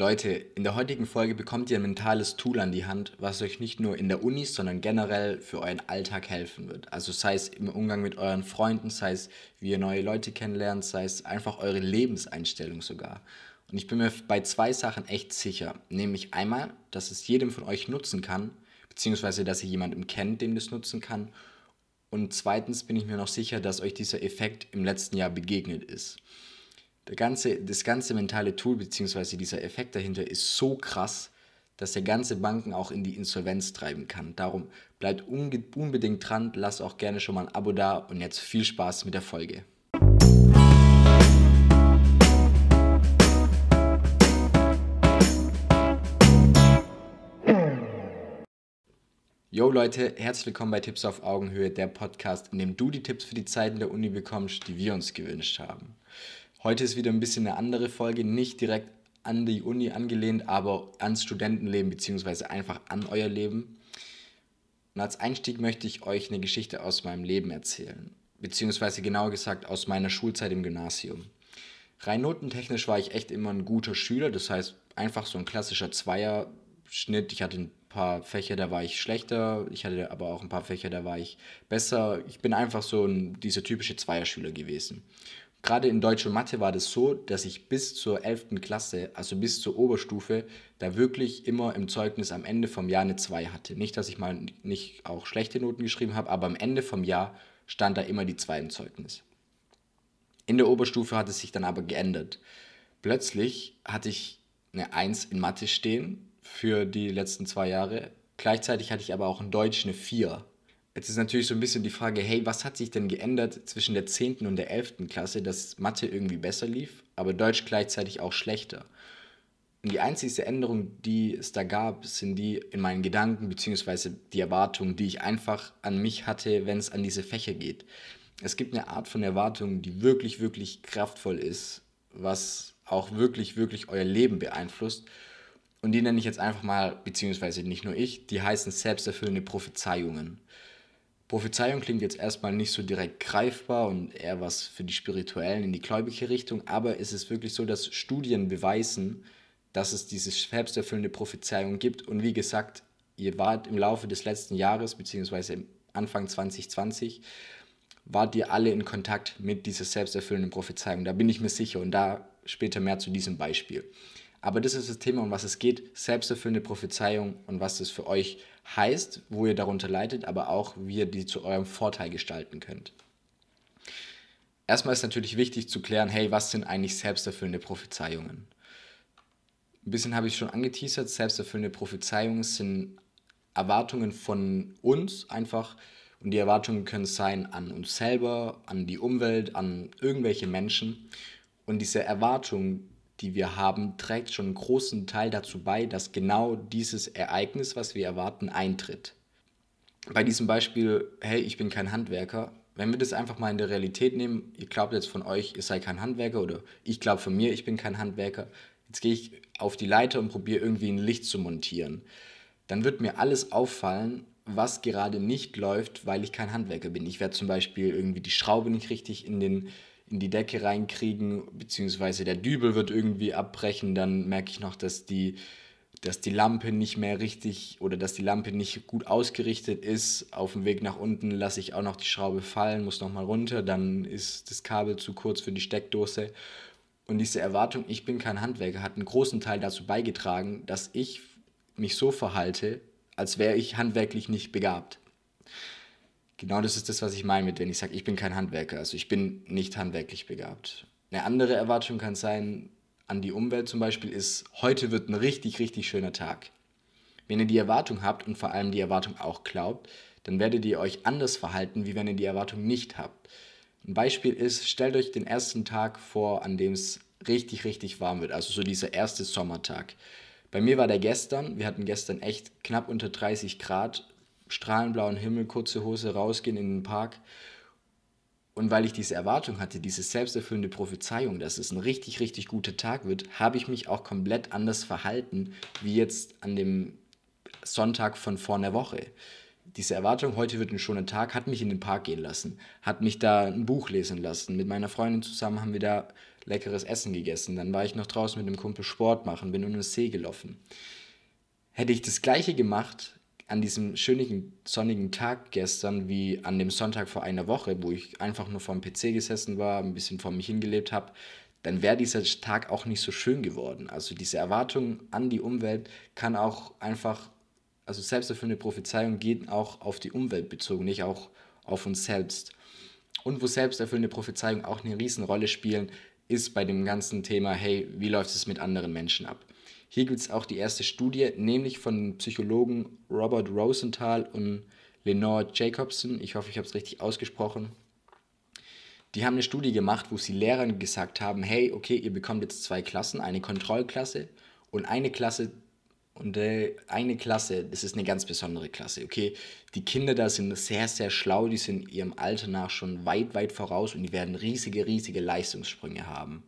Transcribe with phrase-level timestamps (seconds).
[0.00, 3.60] Leute, in der heutigen Folge bekommt ihr ein mentales Tool an die Hand, was euch
[3.60, 6.90] nicht nur in der Uni, sondern generell für euren Alltag helfen wird.
[6.90, 9.28] Also sei es im Umgang mit euren Freunden, sei es
[9.58, 13.20] wie ihr neue Leute kennenlernt, sei es einfach eure Lebenseinstellung sogar.
[13.70, 15.74] Und ich bin mir bei zwei Sachen echt sicher.
[15.90, 18.52] Nämlich einmal, dass es jedem von euch nutzen kann,
[18.88, 21.28] beziehungsweise dass ihr jemanden kennt, dem das nutzen kann.
[22.08, 25.84] Und zweitens bin ich mir noch sicher, dass euch dieser Effekt im letzten Jahr begegnet
[25.84, 26.16] ist
[27.10, 29.36] der ganze, das ganze mentale Tool bzw.
[29.36, 31.32] dieser Effekt dahinter ist so krass,
[31.76, 34.36] dass der ganze Banken auch in die Insolvenz treiben kann.
[34.36, 34.68] Darum
[35.00, 39.06] bleibt unbedingt dran, lasst auch gerne schon mal ein Abo da und jetzt viel Spaß
[39.06, 39.64] mit der Folge.
[49.50, 53.24] Yo Leute, herzlich willkommen bei Tipps auf Augenhöhe, der Podcast, in dem du die Tipps
[53.24, 55.96] für die Zeiten der Uni bekommst, die wir uns gewünscht haben.
[56.62, 58.90] Heute ist wieder ein bisschen eine andere Folge, nicht direkt
[59.22, 62.44] an die Uni angelehnt, aber ans Studentenleben bzw.
[62.44, 63.78] einfach an euer Leben.
[64.94, 69.64] Und als Einstieg möchte ich euch eine Geschichte aus meinem Leben erzählen, beziehungsweise genauer gesagt
[69.64, 71.24] aus meiner Schulzeit im Gymnasium.
[72.00, 75.90] Rein notentechnisch war ich echt immer ein guter Schüler, das heißt einfach so ein klassischer
[75.90, 77.32] Zweierschnitt.
[77.32, 80.64] Ich hatte ein paar Fächer, da war ich schlechter, ich hatte aber auch ein paar
[80.64, 81.38] Fächer, da war ich
[81.70, 82.22] besser.
[82.28, 85.04] Ich bin einfach so ein, dieser typische Zweierschüler gewesen.
[85.62, 88.60] Gerade in Deutsch und Mathe war das so, dass ich bis zur 11.
[88.62, 90.44] Klasse, also bis zur Oberstufe,
[90.78, 93.76] da wirklich immer im Zeugnis am Ende vom Jahr eine 2 hatte.
[93.76, 97.34] Nicht, dass ich mal nicht auch schlechte Noten geschrieben habe, aber am Ende vom Jahr
[97.66, 99.22] stand da immer die 2 im Zeugnis.
[100.46, 102.40] In der Oberstufe hat es sich dann aber geändert.
[103.02, 104.40] Plötzlich hatte ich
[104.72, 108.10] eine 1 in Mathe stehen für die letzten zwei Jahre.
[108.38, 110.44] Gleichzeitig hatte ich aber auch in Deutsch eine 4
[110.96, 113.94] Jetzt ist natürlich so ein bisschen die Frage, hey, was hat sich denn geändert zwischen
[113.94, 114.46] der 10.
[114.46, 115.06] und der 11.
[115.08, 118.86] Klasse, dass Mathe irgendwie besser lief, aber Deutsch gleichzeitig auch schlechter?
[119.82, 124.10] Und die einzige Änderung, die es da gab, sind die in meinen Gedanken bzw.
[124.32, 127.84] die Erwartungen, die ich einfach an mich hatte, wenn es an diese Fächer geht.
[128.42, 131.82] Es gibt eine Art von Erwartung, die wirklich, wirklich kraftvoll ist,
[132.12, 135.06] was auch wirklich, wirklich euer Leben beeinflusst.
[135.82, 140.40] Und die nenne ich jetzt einfach mal, beziehungsweise nicht nur ich, die heißen selbsterfüllende Prophezeiungen.
[141.30, 145.72] Prophezeiung klingt jetzt erstmal nicht so direkt greifbar und eher was für die Spirituellen in
[145.72, 149.22] die gläubige Richtung, aber es ist wirklich so, dass Studien beweisen,
[149.72, 152.02] dass es diese selbsterfüllende Prophezeiung gibt.
[152.02, 152.82] Und wie gesagt,
[153.16, 155.58] ihr wart im Laufe des letzten Jahres, beziehungsweise
[155.92, 157.20] Anfang 2020,
[158.06, 161.04] wart ihr alle in Kontakt mit dieser selbsterfüllenden Prophezeiung.
[161.04, 163.84] Da bin ich mir sicher und da später mehr zu diesem Beispiel.
[164.40, 168.06] Aber das ist das Thema, um was es geht, selbsterfüllende Prophezeiung und was das für
[168.06, 168.38] euch
[168.74, 172.92] heißt, wo ihr darunter leidet, aber auch, wie ihr die zu eurem Vorteil gestalten könnt.
[174.66, 178.46] Erstmal ist natürlich wichtig zu klären, hey, was sind eigentlich selbsterfüllende Prophezeiungen?
[179.84, 182.98] Ein bisschen habe ich schon angeteasert, selbsterfüllende Prophezeiungen sind
[183.54, 185.76] Erwartungen von uns einfach
[186.22, 191.08] und die Erwartungen können sein an uns selber, an die Umwelt, an irgendwelche Menschen.
[191.64, 192.89] Und diese Erwartungen,
[193.20, 197.94] die wir haben, trägt schon einen großen Teil dazu bei, dass genau dieses Ereignis, was
[197.94, 199.14] wir erwarten, eintritt.
[200.12, 203.68] Bei diesem Beispiel, hey, ich bin kein Handwerker, wenn wir das einfach mal in der
[203.68, 207.36] Realität nehmen, ihr glaubt jetzt von euch, ihr seid kein Handwerker oder ich glaube von
[207.36, 208.48] mir, ich bin kein Handwerker,
[208.88, 212.02] jetzt gehe ich auf die Leiter und probiere irgendwie ein Licht zu montieren.
[212.68, 217.06] Dann wird mir alles auffallen, was gerade nicht läuft, weil ich kein Handwerker bin.
[217.06, 219.68] Ich werde zum Beispiel irgendwie die Schraube nicht richtig in den
[220.10, 225.06] in die Decke reinkriegen, beziehungsweise der Dübel wird irgendwie abbrechen, dann merke ich noch, dass
[225.06, 225.36] die,
[226.00, 230.32] dass die Lampe nicht mehr richtig oder dass die Lampe nicht gut ausgerichtet ist.
[230.32, 233.62] Auf dem Weg nach unten lasse ich auch noch die Schraube fallen, muss nochmal runter,
[233.62, 236.32] dann ist das Kabel zu kurz für die Steckdose.
[237.06, 241.22] Und diese Erwartung, ich bin kein Handwerker, hat einen großen Teil dazu beigetragen, dass ich
[241.76, 242.80] mich so verhalte,
[243.16, 244.99] als wäre ich handwerklich nicht begabt.
[246.40, 248.78] Genau das ist das, was ich meine mit, wenn ich sage, ich bin kein Handwerker.
[248.78, 250.86] Also ich bin nicht handwerklich begabt.
[251.10, 252.70] Eine andere Erwartung kann sein,
[253.08, 256.50] an die Umwelt zum Beispiel, ist, heute wird ein richtig, richtig schöner Tag.
[257.28, 259.90] Wenn ihr die Erwartung habt und vor allem die Erwartung auch glaubt,
[260.22, 263.28] dann werdet ihr euch anders verhalten, wie wenn ihr die Erwartung nicht habt.
[263.86, 268.22] Ein Beispiel ist, stellt euch den ersten Tag vor, an dem es richtig, richtig warm
[268.22, 269.92] wird, also so dieser erste Sommertag.
[270.50, 274.08] Bei mir war der gestern, wir hatten gestern echt knapp unter 30 Grad,
[274.50, 277.18] strahlenblauen Himmel, kurze Hose rausgehen in den Park.
[278.54, 282.76] Und weil ich diese Erwartung hatte, diese selbsterfüllende Prophezeiung, dass es ein richtig, richtig guter
[282.76, 286.98] Tag wird, habe ich mich auch komplett anders verhalten, wie jetzt an dem
[287.64, 289.06] Sonntag von vor einer Woche.
[289.76, 293.02] Diese Erwartung, heute wird ein schöner Tag, hat mich in den Park gehen lassen, hat
[293.02, 294.56] mich da ein Buch lesen lassen.
[294.56, 296.08] Mit meiner Freundin zusammen haben wir da
[296.44, 297.54] leckeres Essen gegessen.
[297.54, 300.58] Dann war ich noch draußen mit dem Kumpel Sport machen, bin um den See gelaufen.
[301.72, 303.19] Hätte ich das gleiche gemacht
[303.50, 308.20] an diesem schönen sonnigen Tag gestern wie an dem Sonntag vor einer Woche, wo ich
[308.20, 311.12] einfach nur vorm PC gesessen war, ein bisschen vor mich hingelebt habe,
[311.64, 313.90] dann wäre dieser Tag auch nicht so schön geworden.
[313.90, 317.28] Also diese Erwartung an die Umwelt kann auch einfach,
[317.86, 321.28] also selbsterfüllende Prophezeiung geht auch auf die Umwelt bezogen, nicht auch
[321.64, 322.52] auf uns selbst.
[323.24, 325.90] Und wo selbsterfüllende Prophezeiungen auch eine Riesenrolle spielen,
[326.28, 329.44] ist bei dem ganzen Thema, hey, wie läuft es mit anderen Menschen ab?
[329.92, 334.62] Hier gibt es auch die erste Studie, nämlich von Psychologen Robert Rosenthal und
[335.02, 336.20] Lenore Jacobson.
[336.20, 337.70] Ich hoffe, ich habe es richtig ausgesprochen.
[339.16, 342.62] Die haben eine Studie gemacht, wo sie Lehrern gesagt haben, hey, okay, ihr bekommt jetzt
[342.62, 344.28] zwei Klassen, eine Kontrollklasse
[344.70, 345.50] und eine Klasse
[346.14, 349.34] und äh, eine Klasse, das ist eine ganz besondere Klasse, okay?
[349.74, 353.50] Die Kinder da sind sehr, sehr schlau, die sind ihrem Alter nach schon weit, weit
[353.50, 356.44] voraus und die werden riesige, riesige Leistungssprünge haben.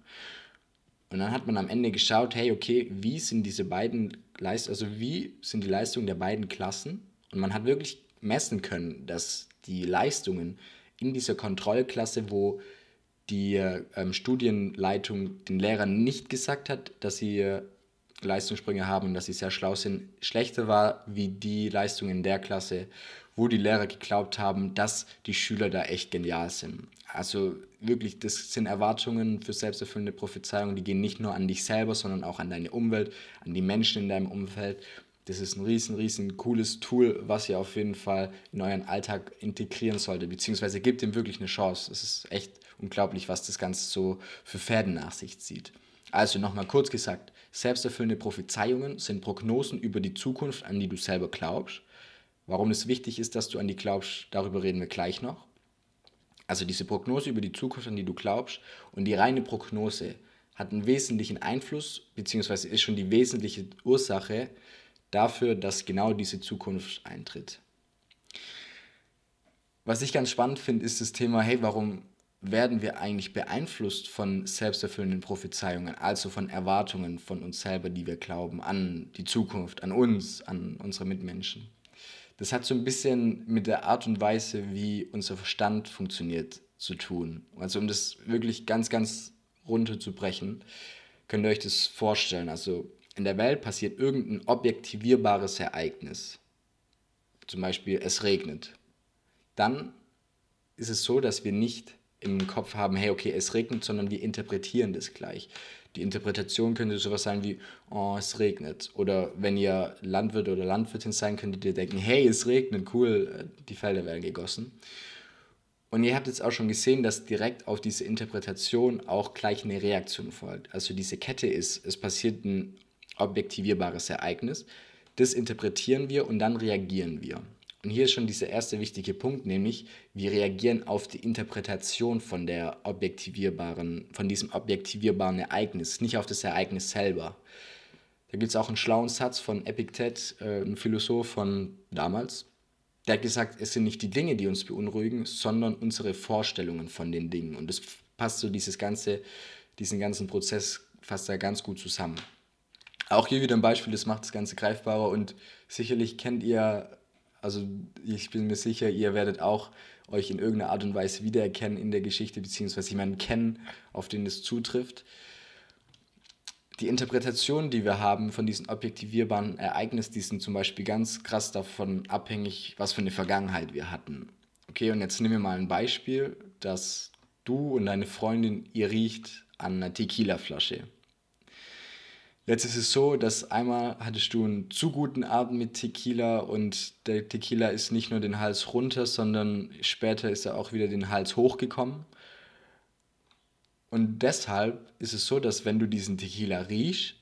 [1.13, 4.99] Und dann hat man am Ende geschaut, hey, okay, wie sind diese beiden Leistungen, also
[4.99, 7.03] wie sind die Leistungen der beiden Klassen?
[7.33, 10.59] Und man hat wirklich messen können, dass die Leistungen
[11.01, 12.61] in dieser Kontrollklasse, wo
[13.29, 17.63] die ähm, Studienleitung den Lehrern nicht gesagt hat, dass sie äh,
[18.23, 22.39] Leistungssprünge haben und dass sie sehr schlau sind, schlechter war wie die Leistung in der
[22.39, 22.87] Klasse,
[23.37, 26.89] wo die Lehrer geglaubt haben, dass die Schüler da echt genial sind.
[27.13, 31.95] Also wirklich, das sind Erwartungen für selbsterfüllende Prophezeiungen, die gehen nicht nur an dich selber,
[31.95, 34.83] sondern auch an deine Umwelt, an die Menschen in deinem Umfeld.
[35.27, 39.33] Das ist ein riesen, riesen cooles Tool, was ihr auf jeden Fall in euren Alltag
[39.41, 41.93] integrieren solltet, beziehungsweise gebt ihm wirklich eine Chance.
[41.93, 45.71] Es ist echt unglaublich, was das Ganze so für Pferden nach sich zieht.
[46.13, 51.31] Also nochmal kurz gesagt, selbsterfüllende Prophezeiungen sind Prognosen über die Zukunft, an die du selber
[51.31, 51.83] glaubst.
[52.47, 55.45] Warum es wichtig ist, dass du an die glaubst, darüber reden wir gleich noch.
[56.47, 58.61] Also diese Prognose über die Zukunft, an die du glaubst
[58.93, 60.17] und die reine Prognose
[60.55, 64.51] hat einen wesentlichen Einfluss, beziehungsweise ist schon die wesentliche Ursache
[65.11, 67.61] dafür, dass genau diese Zukunft eintritt.
[69.85, 72.03] Was ich ganz spannend finde, ist das Thema, hey, warum
[72.41, 78.17] werden wir eigentlich beeinflusst von selbsterfüllenden Prophezeiungen, also von Erwartungen von uns selber, die wir
[78.17, 81.69] glauben, an die Zukunft, an uns, an unsere Mitmenschen?
[82.37, 86.95] Das hat so ein bisschen mit der Art und Weise, wie unser Verstand funktioniert, zu
[86.95, 87.47] tun.
[87.57, 89.33] Also um das wirklich ganz, ganz
[89.69, 90.65] runterzubrechen,
[91.29, 92.49] könnt ihr euch das vorstellen.
[92.49, 96.39] Also in der Welt passiert irgendein objektivierbares Ereignis.
[97.47, 98.73] Zum Beispiel es regnet.
[99.55, 99.93] Dann
[100.77, 104.23] ist es so, dass wir nicht im Kopf haben, hey, okay, es regnet, sondern wir
[104.23, 105.49] interpretieren das gleich.
[105.97, 107.59] Die Interpretation könnte sowas sein wie,
[107.91, 108.91] oh, es regnet.
[108.95, 113.75] Oder wenn ihr Landwirt oder Landwirtin sein, könntet ihr denken, hey, es regnet, cool, die
[113.75, 114.73] Felder werden gegossen.
[115.91, 119.83] Und ihr habt jetzt auch schon gesehen, dass direkt auf diese Interpretation auch gleich eine
[119.83, 120.75] Reaktion folgt.
[120.75, 122.79] Also diese Kette ist, es passiert ein
[123.19, 124.65] objektivierbares Ereignis,
[125.17, 127.43] das interpretieren wir und dann reagieren wir.
[127.85, 132.47] Und hier ist schon dieser erste wichtige Punkt, nämlich wir reagieren auf die Interpretation von
[132.47, 137.37] der objektivierbaren, von diesem objektivierbaren Ereignis, nicht auf das Ereignis selber.
[138.31, 142.47] Da gibt es auch einen schlauen Satz von Epiktet, äh, ein Philosoph von damals.
[143.09, 147.11] Der hat gesagt, es sind nicht die Dinge, die uns beunruhigen, sondern unsere Vorstellungen von
[147.11, 147.57] den Dingen.
[147.57, 147.83] Und das
[148.17, 149.23] passt so dieses ganze,
[149.81, 152.15] diesen ganzen Prozess fasst da ganz gut zusammen.
[153.09, 155.35] Auch hier wieder ein Beispiel, das macht das Ganze greifbarer und
[155.69, 156.97] sicherlich kennt ihr
[157.43, 157.69] also
[158.05, 159.71] ich bin mir sicher, ihr werdet auch
[160.09, 163.59] euch in irgendeiner Art und Weise wiedererkennen in der Geschichte, beziehungsweise jemanden kennen,
[163.93, 165.05] auf den es zutrifft.
[166.81, 171.53] Die Interpretation, die wir haben von diesen objektivierbaren Ereignissen, die sind zum Beispiel ganz krass
[171.53, 174.29] davon abhängig, was für eine Vergangenheit wir hatten.
[174.69, 177.13] Okay, und jetzt nehmen wir mal ein Beispiel, dass
[177.45, 180.85] du und deine Freundin, ihr riecht an einer Tequila-Flasche.
[182.45, 187.07] Jetzt ist es so, dass einmal hattest du einen zu guten Abend mit Tequila und
[187.07, 191.09] der Tequila ist nicht nur den Hals runter, sondern später ist er auch wieder den
[191.09, 192.05] Hals hochgekommen.
[193.91, 197.15] Und deshalb ist es so, dass wenn du diesen Tequila riechst,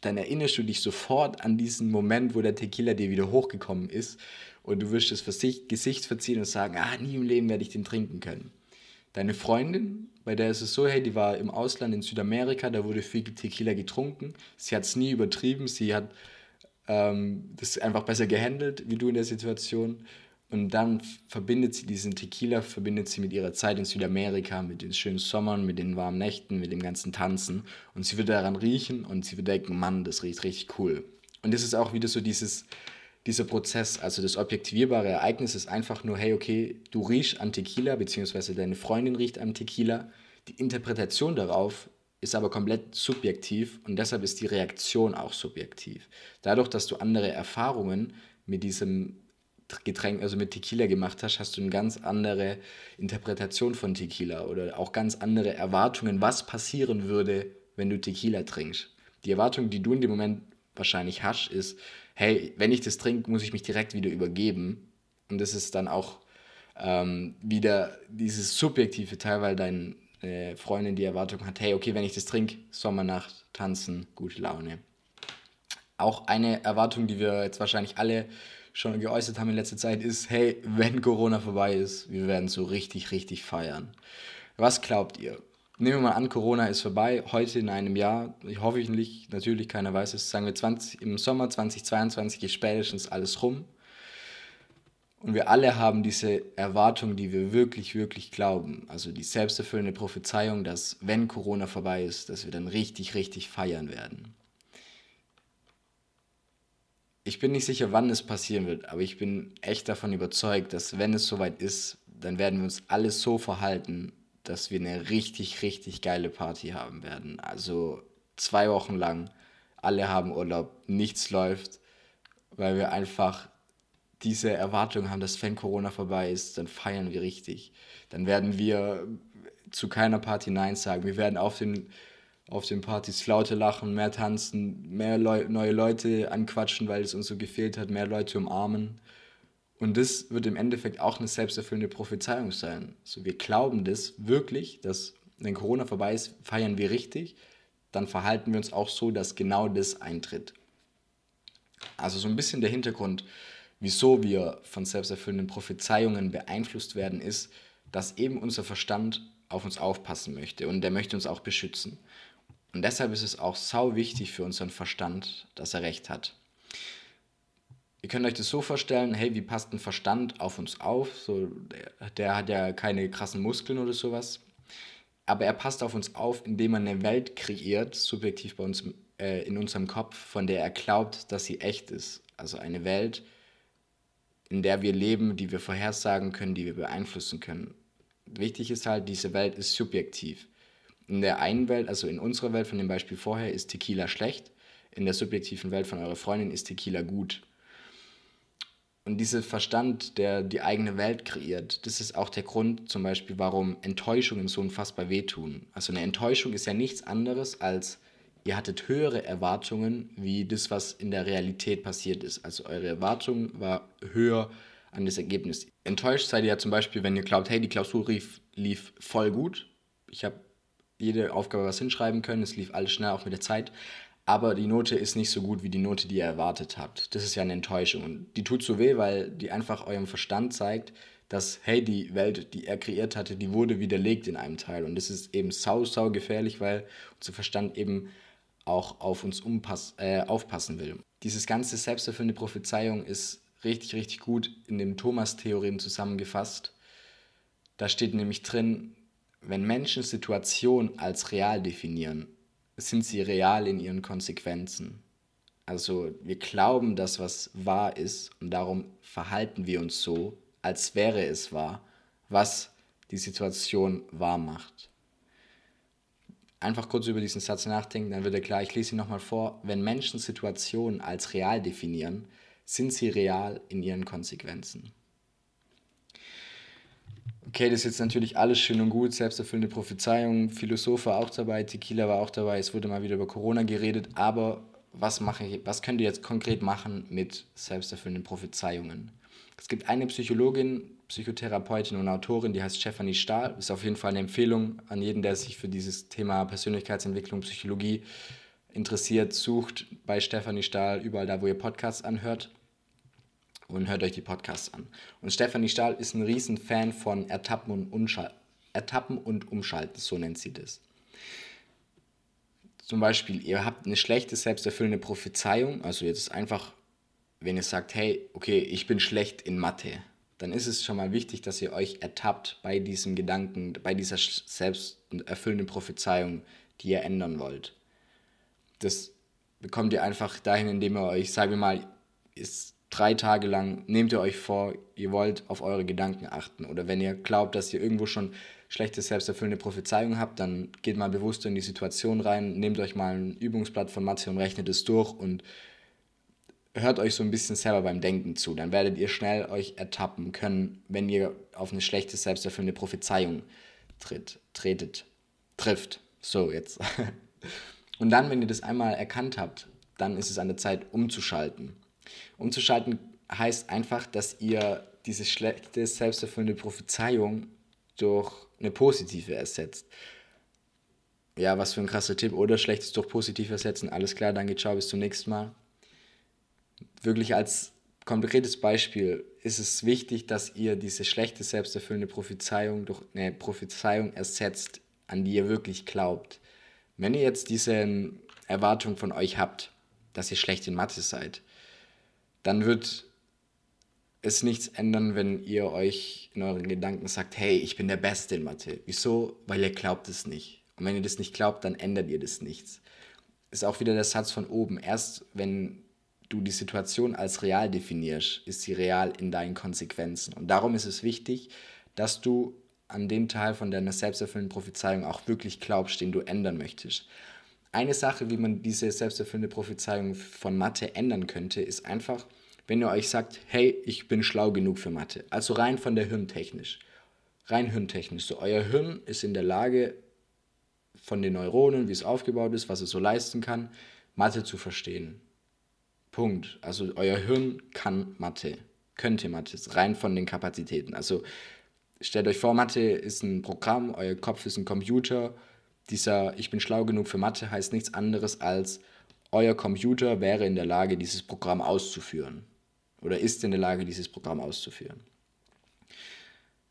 [0.00, 4.18] dann erinnerst du dich sofort an diesen Moment, wo der Tequila dir wieder hochgekommen ist
[4.62, 7.84] und du wirst das Gesicht verziehen und sagen, ah, nie im Leben werde ich den
[7.84, 8.52] trinken können.
[9.16, 12.84] Deine Freundin, bei der ist es so, hey, die war im Ausland in Südamerika, da
[12.84, 14.34] wurde viel Tequila getrunken.
[14.58, 16.10] Sie hat es nie übertrieben, sie hat
[16.86, 20.04] ähm, das einfach besser gehandelt wie du in der Situation.
[20.50, 24.92] Und dann verbindet sie diesen Tequila, verbindet sie mit ihrer Zeit in Südamerika, mit den
[24.92, 27.62] schönen Sommern, mit den warmen Nächten, mit dem ganzen Tanzen.
[27.94, 31.06] Und sie wird daran riechen und sie wird denken, Mann, das riecht richtig cool.
[31.40, 32.66] Und das ist auch wieder so dieses,
[33.26, 37.96] dieser Prozess, also das objektivierbare Ereignis ist einfach nur, hey, okay, du riechst an Tequila,
[37.96, 40.08] beziehungsweise deine Freundin riecht an Tequila.
[40.46, 41.90] Die Interpretation darauf
[42.20, 46.08] ist aber komplett subjektiv und deshalb ist die Reaktion auch subjektiv.
[46.42, 48.12] Dadurch, dass du andere Erfahrungen
[48.46, 49.24] mit diesem
[49.82, 52.58] Getränk, also mit Tequila gemacht hast, hast du eine ganz andere
[52.96, 58.94] Interpretation von Tequila oder auch ganz andere Erwartungen, was passieren würde, wenn du Tequila trinkst.
[59.24, 60.42] Die Erwartung, die du in dem Moment
[60.76, 61.76] wahrscheinlich hast, ist,
[62.16, 64.90] hey, wenn ich das trinke, muss ich mich direkt wieder übergeben.
[65.30, 66.18] Und das ist dann auch
[66.76, 69.94] ähm, wieder dieses subjektive Teil, weil deine
[70.56, 74.78] Freundin die Erwartung hat, hey, okay, wenn ich das trinke, Sommernacht, tanzen, gute Laune.
[75.98, 78.26] Auch eine Erwartung, die wir jetzt wahrscheinlich alle
[78.72, 82.64] schon geäußert haben in letzter Zeit, ist, hey, wenn Corona vorbei ist, wir werden so
[82.64, 83.94] richtig, richtig feiern.
[84.56, 85.38] Was glaubt ihr?
[85.78, 90.14] Nehmen wir mal an, Corona ist vorbei, heute in einem Jahr, hoffentlich, natürlich, keiner weiß
[90.14, 93.66] es, sagen wir 20, im Sommer 2022 ist spätestens alles rum.
[95.20, 98.86] Und wir alle haben diese Erwartung, die wir wirklich, wirklich glauben.
[98.88, 103.90] Also die selbsterfüllende Prophezeiung, dass wenn Corona vorbei ist, dass wir dann richtig, richtig feiern
[103.90, 104.34] werden.
[107.24, 110.96] Ich bin nicht sicher, wann es passieren wird, aber ich bin echt davon überzeugt, dass
[110.96, 114.12] wenn es soweit ist, dann werden wir uns alle so verhalten,
[114.48, 117.40] dass wir eine richtig, richtig geile Party haben werden.
[117.40, 118.02] Also
[118.36, 119.30] zwei Wochen lang,
[119.76, 121.80] alle haben Urlaub, nichts läuft,
[122.50, 123.48] weil wir einfach
[124.22, 127.72] diese Erwartung haben, dass wenn Corona vorbei ist, dann feiern wir richtig.
[128.08, 129.06] Dann werden wir
[129.70, 131.04] zu keiner Party Nein sagen.
[131.04, 131.90] Wir werden auf den
[132.48, 137.26] auf den Partys lauter lachen, mehr tanzen, mehr Leu neue Leute anquatschen, weil es uns
[137.26, 139.00] so gefehlt hat, mehr Leute umarmen.
[139.78, 142.96] Und das wird im Endeffekt auch eine selbsterfüllende Prophezeiung sein.
[143.04, 147.36] So, wir glauben das wirklich, dass wenn Corona vorbei ist, feiern wir richtig,
[147.92, 150.54] dann verhalten wir uns auch so, dass genau das eintritt.
[151.96, 153.24] Also so ein bisschen der Hintergrund,
[153.80, 157.50] wieso wir von selbsterfüllenden Prophezeiungen beeinflusst werden, ist,
[157.92, 161.98] dass eben unser Verstand auf uns aufpassen möchte und der möchte uns auch beschützen.
[162.72, 166.34] Und deshalb ist es auch sau wichtig für unseren Verstand, dass er recht hat.
[168.06, 171.12] Ihr könnt euch das so vorstellen, hey, wie passt ein Verstand auf uns auf?
[171.18, 174.46] So, der, der hat ja keine krassen Muskeln oder sowas.
[175.26, 178.84] Aber er passt auf uns auf, indem er eine Welt kreiert, subjektiv bei uns
[179.18, 182.22] äh, in unserem Kopf, von der er glaubt, dass sie echt ist.
[182.36, 183.24] Also eine Welt,
[184.50, 187.74] in der wir leben, die wir vorhersagen können, die wir beeinflussen können.
[188.24, 190.46] Wichtig ist halt, diese Welt ist subjektiv.
[191.08, 194.52] In der einen Welt, also in unserer Welt von dem Beispiel vorher, ist Tequila schlecht.
[194.92, 197.42] In der subjektiven Welt von eurer Freundin ist Tequila gut.
[199.06, 203.38] Und dieser Verstand, der die eigene Welt kreiert, das ist auch der Grund zum Beispiel,
[203.38, 205.64] warum Enttäuschungen so unfassbar wehtun.
[205.72, 207.98] Also eine Enttäuschung ist ja nichts anderes als,
[208.42, 212.44] ihr hattet höhere Erwartungen wie das, was in der Realität passiert ist.
[212.44, 214.50] Also eure Erwartung war höher
[214.90, 215.68] an das Ergebnis.
[215.84, 219.30] Enttäuscht seid ihr ja zum Beispiel, wenn ihr glaubt, hey, die Klausur lief, lief voll
[219.30, 219.68] gut.
[220.10, 220.40] Ich habe
[220.98, 223.70] jede Aufgabe was hinschreiben können, es lief alles schnell, auch mit der Zeit.
[224.26, 227.14] Aber die Note ist nicht so gut wie die Note, die ihr erwartet habt.
[227.14, 228.02] Das ist ja eine Enttäuschung.
[228.02, 230.92] Und die tut so weh, weil die einfach eurem Verstand zeigt,
[231.28, 234.84] dass, hey, die Welt, die er kreiert hatte, die wurde widerlegt in einem Teil.
[234.84, 236.86] Und das ist eben sau, sau gefährlich, weil
[237.20, 238.10] unser Verstand eben
[238.64, 239.42] auch auf uns
[239.98, 240.98] äh, aufpassen will.
[241.22, 246.74] Dieses ganze selbsterfüllende Prophezeiung ist richtig, richtig gut in dem Thomas-Theorem zusammengefasst.
[247.76, 248.96] Da steht nämlich drin,
[249.40, 252.26] wenn Menschen Situationen als real definieren,
[252.76, 255.02] sind sie real in ihren Konsequenzen.
[255.64, 261.24] Also wir glauben, dass was wahr ist und darum verhalten wir uns so, als wäre
[261.24, 261.82] es wahr,
[262.28, 262.70] was
[263.10, 264.90] die Situation wahr macht.
[266.60, 269.60] Einfach kurz über diesen Satz nachdenken, dann wird er klar, ich lese ihn nochmal vor.
[269.62, 272.28] Wenn Menschen Situationen als real definieren,
[272.64, 274.92] sind sie real in ihren Konsequenzen.
[277.56, 281.62] Okay, das ist jetzt natürlich alles schön und gut, selbsterfüllende Prophezeiung, Philosoph war auch dabei,
[281.62, 285.60] Tequila war auch dabei, es wurde mal wieder über Corona geredet, aber was, mache ich,
[285.64, 289.10] was könnt ihr jetzt konkret machen mit selbsterfüllenden Prophezeiungen?
[289.56, 293.54] Es gibt eine Psychologin, Psychotherapeutin und Autorin, die heißt Stephanie Stahl.
[293.58, 298.02] Ist auf jeden Fall eine Empfehlung an jeden, der sich für dieses Thema Persönlichkeitsentwicklung, Psychologie
[298.74, 299.32] interessiert.
[299.32, 302.50] Sucht bei Stephanie Stahl überall da, wo ihr Podcasts anhört
[303.68, 304.86] und hört euch die Podcasts an.
[305.20, 308.32] Und Stephanie Stahl ist ein riesen Fan von Ertappen und, Umschal
[308.72, 310.80] Ertappen und Umschalten, so nennt sie das.
[312.84, 316.72] Zum Beispiel, ihr habt eine schlechte, selbsterfüllende Prophezeiung, also jetzt einfach,
[317.40, 320.02] wenn ihr sagt, hey, okay, ich bin schlecht in Mathe,
[320.38, 324.18] dann ist es schon mal wichtig, dass ihr euch ertappt bei diesem Gedanken, bei dieser
[324.18, 326.42] selbsterfüllenden Prophezeiung,
[326.80, 327.74] die ihr ändern wollt.
[328.80, 329.12] Das
[329.60, 331.86] bekommt ihr einfach dahin, indem ihr euch, sagen wir mal,
[332.34, 336.64] ist drei Tage lang nehmt ihr euch vor, ihr wollt auf eure Gedanken achten.
[336.64, 338.32] Oder wenn ihr glaubt, dass ihr irgendwo schon
[338.68, 343.14] schlechte selbsterfüllende Prophezeiung habt, dann geht mal bewusst in die Situation rein, nehmt euch mal
[343.14, 345.44] ein Übungsblatt von Mathe und rechnet es durch und
[346.74, 348.54] hört euch so ein bisschen selber beim Denken zu.
[348.54, 353.42] Dann werdet ihr schnell euch ertappen können, wenn ihr auf eine schlechte selbsterfüllende Prophezeiung
[354.00, 355.04] tritt, tretet,
[355.56, 356.00] trifft.
[356.20, 356.80] So, jetzt.
[357.98, 361.74] Und dann, wenn ihr das einmal erkannt habt, dann ist es an der Zeit umzuschalten.
[362.38, 362.98] Umzuschalten
[363.30, 367.46] heißt einfach, dass ihr diese schlechte selbsterfüllende Prophezeiung
[367.96, 369.86] durch eine positive ersetzt.
[371.38, 372.32] Ja, was für ein krasser Tipp.
[372.32, 373.90] Oder schlechtes durch positiv ersetzen.
[373.90, 375.54] Alles klar, danke, ciao, bis zum nächsten Mal.
[377.02, 377.72] Wirklich als
[378.04, 384.80] konkretes Beispiel ist es wichtig, dass ihr diese schlechte selbsterfüllende Prophezeiung durch eine Prophezeiung ersetzt,
[385.06, 386.40] an die ihr wirklich glaubt.
[386.96, 388.10] Wenn ihr jetzt diese
[388.48, 389.72] Erwartung von euch habt,
[390.14, 391.42] dass ihr schlecht in Mathe seid,
[392.46, 393.04] dann wird
[394.22, 398.36] es nichts ändern, wenn ihr euch in euren Gedanken sagt, hey, ich bin der Beste
[398.36, 398.80] in Mathe.
[398.86, 399.36] Wieso?
[399.46, 400.62] Weil ihr glaubt es nicht.
[400.76, 402.80] Und wenn ihr das nicht glaubt, dann ändert ihr das nichts.
[403.50, 404.78] Ist auch wieder der Satz von oben.
[404.78, 405.82] Erst wenn
[406.28, 410.34] du die Situation als real definierst, ist sie real in deinen Konsequenzen.
[410.34, 411.50] Und darum ist es wichtig,
[411.94, 412.54] dass du
[412.88, 417.06] an dem Teil von deiner selbsterfüllenden Prophezeiung auch wirklich glaubst, den du ändern möchtest.
[417.76, 422.24] Eine Sache, wie man diese selbsterfüllende Prophezeiung von Mathe ändern könnte, ist einfach,
[422.66, 425.26] wenn ihr euch sagt, hey, ich bin schlau genug für Mathe.
[425.28, 426.78] Also rein von der Hirntechnisch.
[427.48, 428.24] Rein hirntechnisch.
[428.24, 429.94] So, euer Hirn ist in der Lage,
[431.02, 433.68] von den Neuronen, wie es aufgebaut ist, was es so leisten kann,
[434.14, 435.20] Mathe zu verstehen.
[436.12, 436.58] Punkt.
[436.62, 438.56] Also euer Hirn kann Mathe,
[438.94, 440.94] könnte Mathe, rein von den Kapazitäten.
[440.94, 441.24] Also
[442.00, 445.34] stellt euch vor, Mathe ist ein Programm, euer Kopf ist ein Computer.
[445.90, 448.80] Dieser Ich bin schlau genug für Mathe heißt nichts anderes als,
[449.30, 452.44] euer Computer wäre in der Lage, dieses Programm auszuführen.
[453.00, 455.00] Oder ist in der Lage, dieses Programm auszuführen.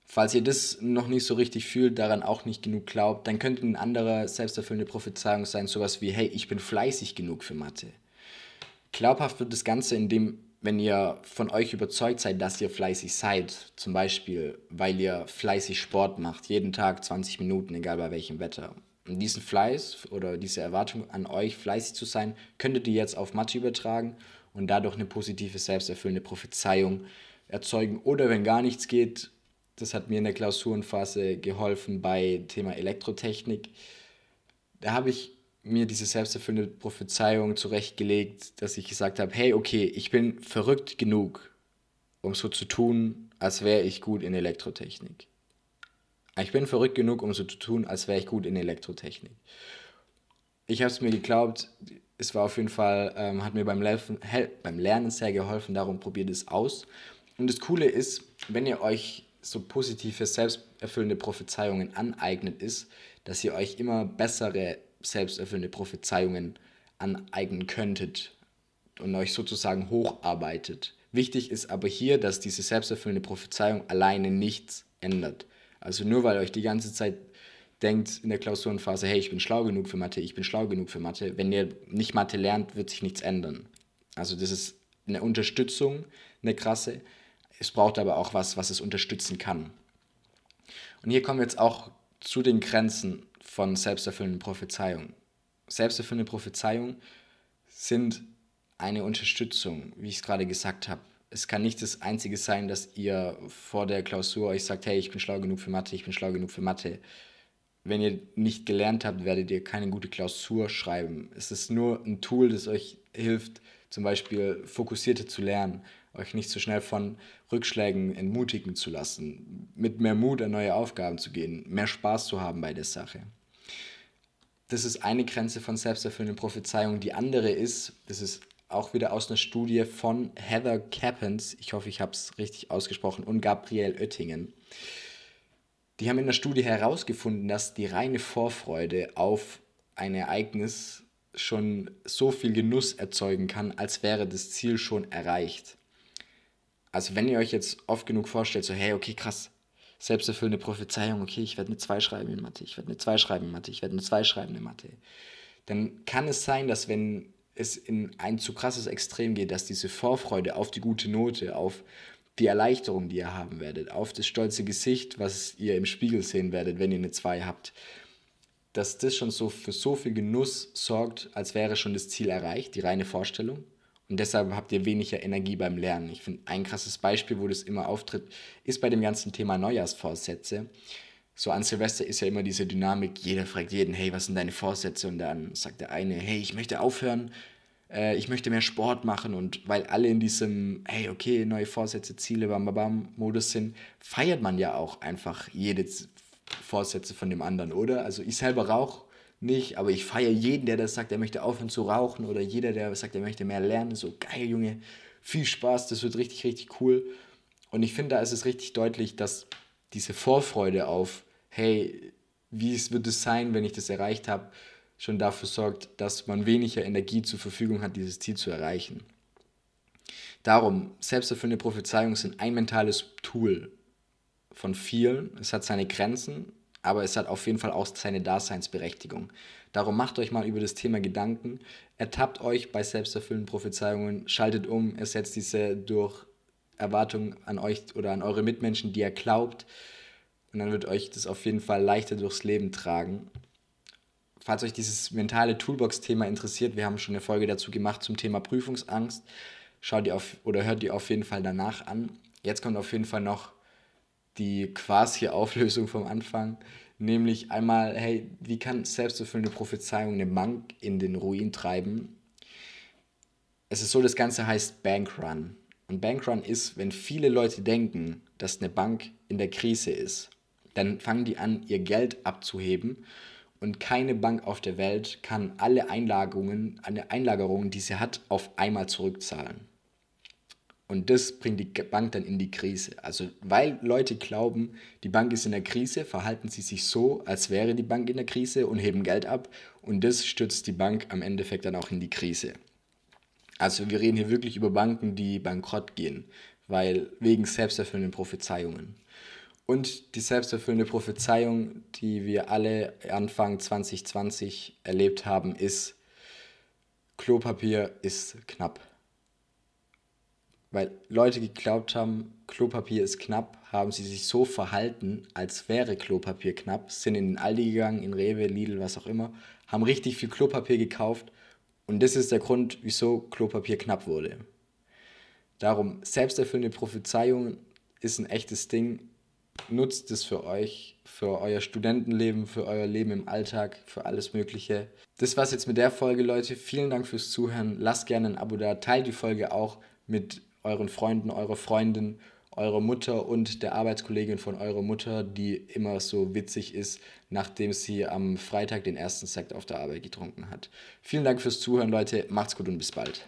[0.03, 3.63] Falls ihr das noch nicht so richtig fühlt, daran auch nicht genug glaubt, dann könnte
[3.63, 7.88] eine andere selbsterfüllende Prophezeiung sein, sowas wie, hey, ich bin fleißig genug für Mathe.
[8.93, 13.73] Glaubhaft wird das Ganze, indem, wenn ihr von euch überzeugt seid, dass ihr fleißig seid,
[13.75, 18.73] zum Beispiel, weil ihr fleißig Sport macht, jeden Tag 20 Minuten, egal bei welchem Wetter.
[19.08, 23.34] Und diesen Fleiß oder diese Erwartung an euch, fleißig zu sein, könntet ihr jetzt auf
[23.34, 24.15] Mathe übertragen
[24.54, 27.06] und dadurch eine positive, selbsterfüllende Prophezeiung
[27.48, 28.00] erzeugen.
[28.04, 29.30] Oder wenn gar nichts geht,
[29.76, 33.70] das hat mir in der Klausurenphase geholfen bei Thema Elektrotechnik.
[34.82, 40.12] Da habe ich mir diese selbsterfüllende Prophezeiung zurechtgelegt, dass ich gesagt habe, hey, okay, ich
[40.12, 41.52] bin verrückt genug,
[42.22, 45.28] um so zu tun, als wäre ich gut in Elektrotechnik.
[46.38, 49.32] Ich bin verrückt genug, um so zu tun, als wäre ich gut in Elektrotechnik.
[50.67, 51.69] Ich habe es mir geglaubt,
[52.17, 54.19] es war auf jeden Fall, ähm, hat mir beim, Lernen,
[54.62, 56.88] beim Lernen sehr geholfen, darum probiert es aus.
[57.38, 62.88] Und das Coole ist, wenn ihr euch so positive, selbsterfüllende Prophezeiungen aneignet, ist,
[63.24, 66.58] dass ihr euch immer bessere selbsterfüllende Prophezeiungen
[66.98, 68.32] aneignen könntet
[69.00, 70.95] und euch sozusagen hocharbeitet.
[71.12, 75.45] Wichtig ist aber hier, dass diese selbsterfüllende Prophezeiung alleine nichts ändert.
[75.86, 77.15] Also nur weil euch die ganze Zeit
[77.84, 80.89] denkt in der Klausurenphase, hey, ich bin schlau genug für Mathe, ich bin schlau genug
[80.89, 83.67] für Mathe, wenn ihr nicht Mathe lernt, wird sich nichts ändern.
[84.15, 86.06] Also das ist eine Unterstützung,
[86.41, 87.02] eine krasse.
[87.60, 89.69] Es braucht aber auch was, was es unterstützen kann.
[91.04, 95.13] Und hier kommen wir jetzt auch zu den Grenzen von selbsterfüllenden Prophezeiungen.
[95.67, 96.95] Selbsterfüllende Prophezeiungen
[97.67, 98.24] sind
[98.80, 101.02] eine Unterstützung, wie ich es gerade gesagt habe.
[101.29, 105.11] Es kann nicht das Einzige sein, dass ihr vor der Klausur euch sagt, hey, ich
[105.11, 106.99] bin schlau genug für Mathe, ich bin schlau genug für Mathe.
[107.83, 111.29] Wenn ihr nicht gelernt habt, werdet ihr keine gute Klausur schreiben.
[111.35, 115.81] Es ist nur ein Tool, das euch hilft, zum Beispiel fokussierter zu lernen,
[116.13, 117.17] euch nicht so schnell von
[117.51, 122.41] Rückschlägen entmutigen zu lassen, mit mehr Mut an neue Aufgaben zu gehen, mehr Spaß zu
[122.41, 123.21] haben bei der Sache.
[124.67, 126.99] Das ist eine Grenze von selbsterfüllenden Prophezeiungen.
[126.99, 131.89] Die andere ist, das ist auch wieder aus einer Studie von Heather Cappens, ich hoffe,
[131.89, 134.54] ich habe es richtig ausgesprochen, und Gabriel Oettingen.
[135.99, 139.62] Die haben in der Studie herausgefunden, dass die reine Vorfreude auf
[139.95, 145.78] ein Ereignis schon so viel Genuss erzeugen kann, als wäre das Ziel schon erreicht.
[146.91, 149.51] Also wenn ihr euch jetzt oft genug vorstellt, so hey, okay, krass,
[149.99, 153.45] selbsterfüllende Prophezeiung, okay, ich werde eine 2 schreiben in Mathe, ich werde eine 2 schreiben
[153.45, 154.89] in Mathe, ich werde eine 2 schreiben in Mathe,
[155.65, 159.89] dann kann es sein, dass wenn es in ein zu krasses Extrem geht, dass diese
[159.89, 161.84] Vorfreude auf die gute Note, auf
[162.38, 166.52] die Erleichterung, die ihr haben werdet, auf das stolze Gesicht, was ihr im Spiegel sehen
[166.52, 167.72] werdet, wenn ihr eine 2 habt,
[168.74, 172.76] dass das schon so für so viel Genuss sorgt, als wäre schon das Ziel erreicht,
[172.76, 173.63] die reine Vorstellung.
[174.10, 176.10] Und deshalb habt ihr weniger Energie beim Lernen.
[176.10, 178.28] Ich finde, ein krasses Beispiel, wo das immer auftritt,
[178.65, 180.65] ist bei dem ganzen Thema Neujahrsvorsätze.
[181.36, 184.54] So an Silvester ist ja immer diese Dynamik, jeder fragt jeden, hey, was sind deine
[184.54, 185.10] Vorsätze?
[185.10, 187.32] Und dann sagt der eine, hey, ich möchte aufhören,
[187.91, 189.34] äh, ich möchte mehr Sport machen.
[189.34, 193.76] Und weil alle in diesem, hey, okay, neue Vorsätze, Ziele, bam, bam, bam, Modus sind,
[194.00, 195.86] feiert man ja auch einfach jede
[196.63, 198.06] Vorsätze von dem anderen, oder?
[198.06, 199.04] Also ich selber rauche
[199.41, 202.71] nicht, aber ich feiere jeden, der das sagt, er möchte aufhören zu rauchen oder jeder,
[202.71, 203.93] der sagt, er möchte mehr lernen.
[203.95, 204.80] So geil, Junge,
[205.21, 207.04] viel Spaß, das wird richtig, richtig cool.
[207.71, 209.48] Und ich finde, da ist es richtig deutlich, dass
[209.93, 212.13] diese Vorfreude auf, hey,
[212.52, 214.52] wie wird es sein, wenn ich das erreicht habe,
[214.98, 219.04] schon dafür sorgt, dass man weniger Energie zur Verfügung hat, dieses Ziel zu erreichen.
[220.43, 223.71] Darum, selbsterfüllende Prophezeiungen sind ein mentales Tool
[224.54, 225.36] von vielen.
[225.39, 229.34] Es hat seine Grenzen, aber es hat auf jeden Fall auch seine Daseinsberechtigung.
[229.71, 231.60] Darum macht euch mal über das Thema Gedanken,
[231.98, 236.26] ertappt euch bei selbsterfüllenden Prophezeiungen, schaltet um, ersetzt diese durch
[236.77, 239.65] Erwartungen an euch oder an eure Mitmenschen, die ihr glaubt.
[240.51, 243.29] Und dann wird euch das auf jeden Fall leichter durchs Leben tragen.
[244.39, 248.39] Falls euch dieses mentale Toolbox-Thema interessiert, wir haben schon eine Folge dazu gemacht zum Thema
[248.39, 249.23] Prüfungsangst.
[249.81, 252.11] Schaut ihr auf oder hört ihr auf jeden Fall danach an.
[252.43, 253.53] Jetzt kommt auf jeden Fall noch
[254.38, 256.57] die quasi Auflösung vom Anfang,
[256.99, 262.15] nämlich einmal, hey, wie kann selbsterfüllende Prophezeiung eine Bank in den Ruin treiben?
[263.69, 265.57] Es ist so, das Ganze heißt Bankrun.
[265.88, 270.30] Und Bankrun ist, wenn viele Leute denken, dass eine Bank in der Krise ist,
[270.74, 273.06] dann fangen die an, ihr Geld abzuheben
[273.60, 278.52] und keine Bank auf der Welt kann alle Einlagerungen, alle Einlagerungen, die sie hat, auf
[278.58, 279.62] einmal zurückzahlen.
[280.88, 282.91] Und das bringt die Bank dann in die Krise.
[283.02, 287.50] Also weil Leute glauben, die Bank ist in der Krise, verhalten sie sich so, als
[287.50, 289.50] wäre die Bank in der Krise und heben Geld ab.
[289.82, 292.54] Und das stürzt die Bank am Endeffekt dann auch in die Krise.
[293.58, 296.26] Also wir reden hier wirklich über Banken, die bankrott gehen,
[296.68, 298.96] weil wegen selbsterfüllenden Prophezeiungen.
[299.65, 305.96] Und die selbsterfüllende Prophezeiung, die wir alle Anfang 2020 erlebt haben, ist,
[307.18, 308.80] Klopapier ist knapp.
[310.72, 316.54] Weil Leute geglaubt haben, Klopapier ist knapp, haben sie sich so verhalten, als wäre Klopapier
[316.54, 319.34] knapp, sind in den Aldi gegangen, in Rewe, Lidl, was auch immer,
[319.68, 321.32] haben richtig viel Klopapier gekauft
[321.88, 324.38] und das ist der Grund, wieso Klopapier knapp wurde.
[325.60, 327.58] Darum, selbsterfüllende Prophezeiung
[328.02, 329.10] ist ein echtes Ding.
[329.69, 334.88] Nutzt es für euch, für euer Studentenleben, für euer Leben im Alltag, für alles Mögliche.
[335.17, 336.56] Das war's jetzt mit der Folge, Leute.
[336.56, 337.80] Vielen Dank fürs Zuhören.
[337.80, 338.76] Lasst gerne ein Abo da.
[338.76, 342.19] Teilt die Folge auch mit euren Freunden, eurer Freundin,
[342.56, 348.06] eurer Mutter und der Arbeitskollegin von eurer Mutter, die immer so witzig ist, nachdem sie
[348.06, 350.70] am Freitag den ersten Sekt auf der Arbeit getrunken hat.
[351.02, 352.26] Vielen Dank fürs Zuhören, Leute.
[352.30, 353.26] Macht's gut und bis bald.